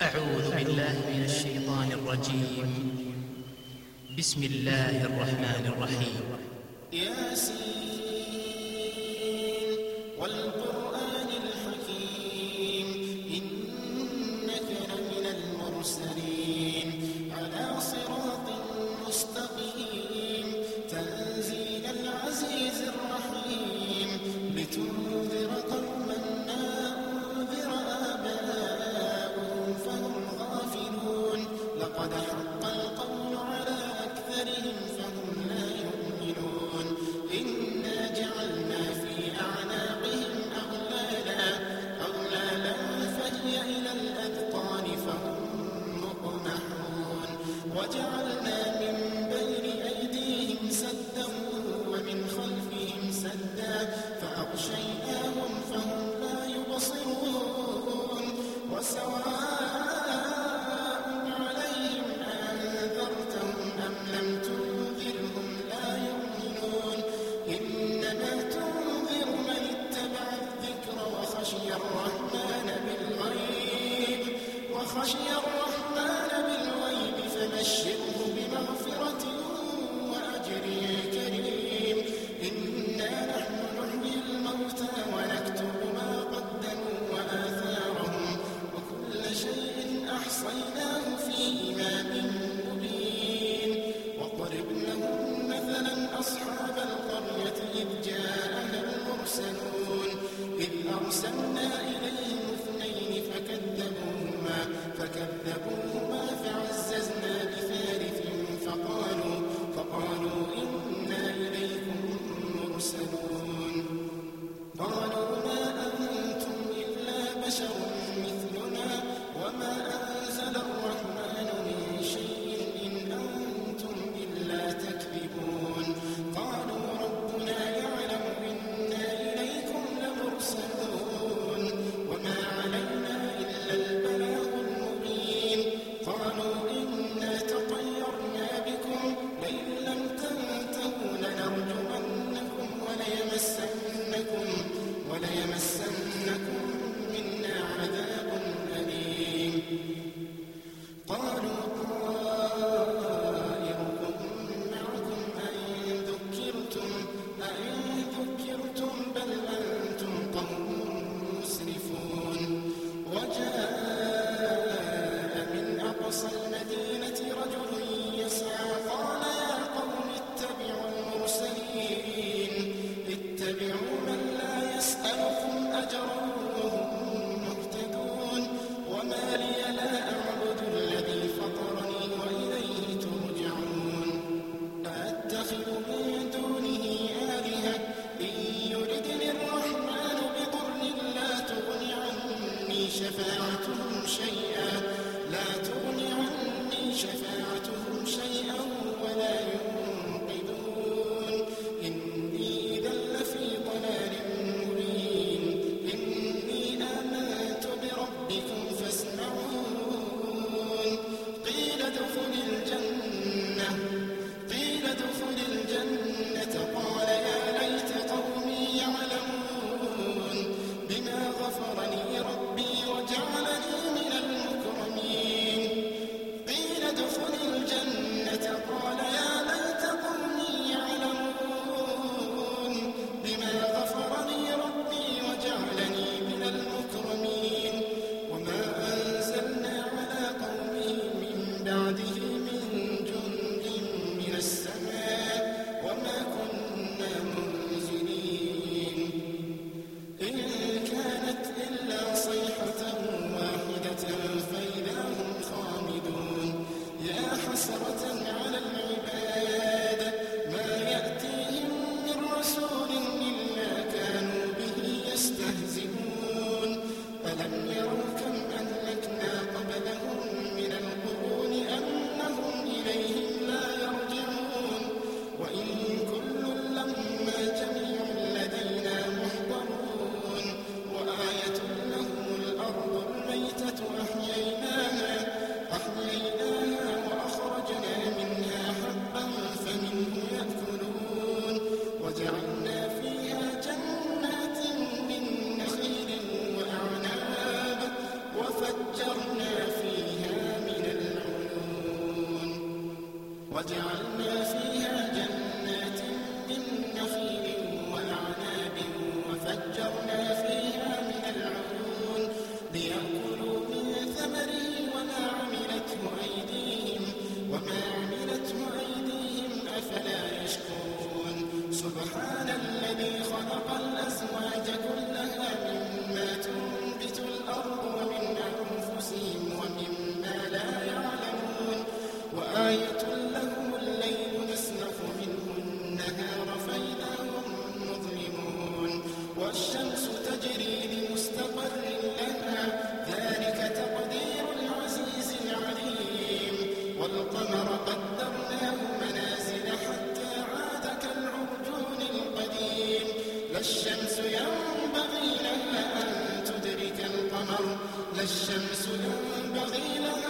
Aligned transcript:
أعوذ 0.00 0.56
بالله 0.56 0.96
من 1.12 1.22
الشيطان 1.28 1.92
الرجيم. 1.92 2.72
بسم 4.18 4.40
الله 4.42 5.04
الرحمن 5.04 5.64
الرحيم. 5.76 6.24
ياسين 6.92 8.00
والقرآن 10.16 11.28
الحكيم. 11.44 12.88
إنك 13.28 14.68
لمن 14.88 15.24
المرسلين. 15.36 16.49
الشمس 358.30 358.82
ينبغي 358.88 359.98
لها 359.98 360.29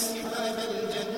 أصحاب 0.00 0.58
الجنة. 0.70 1.09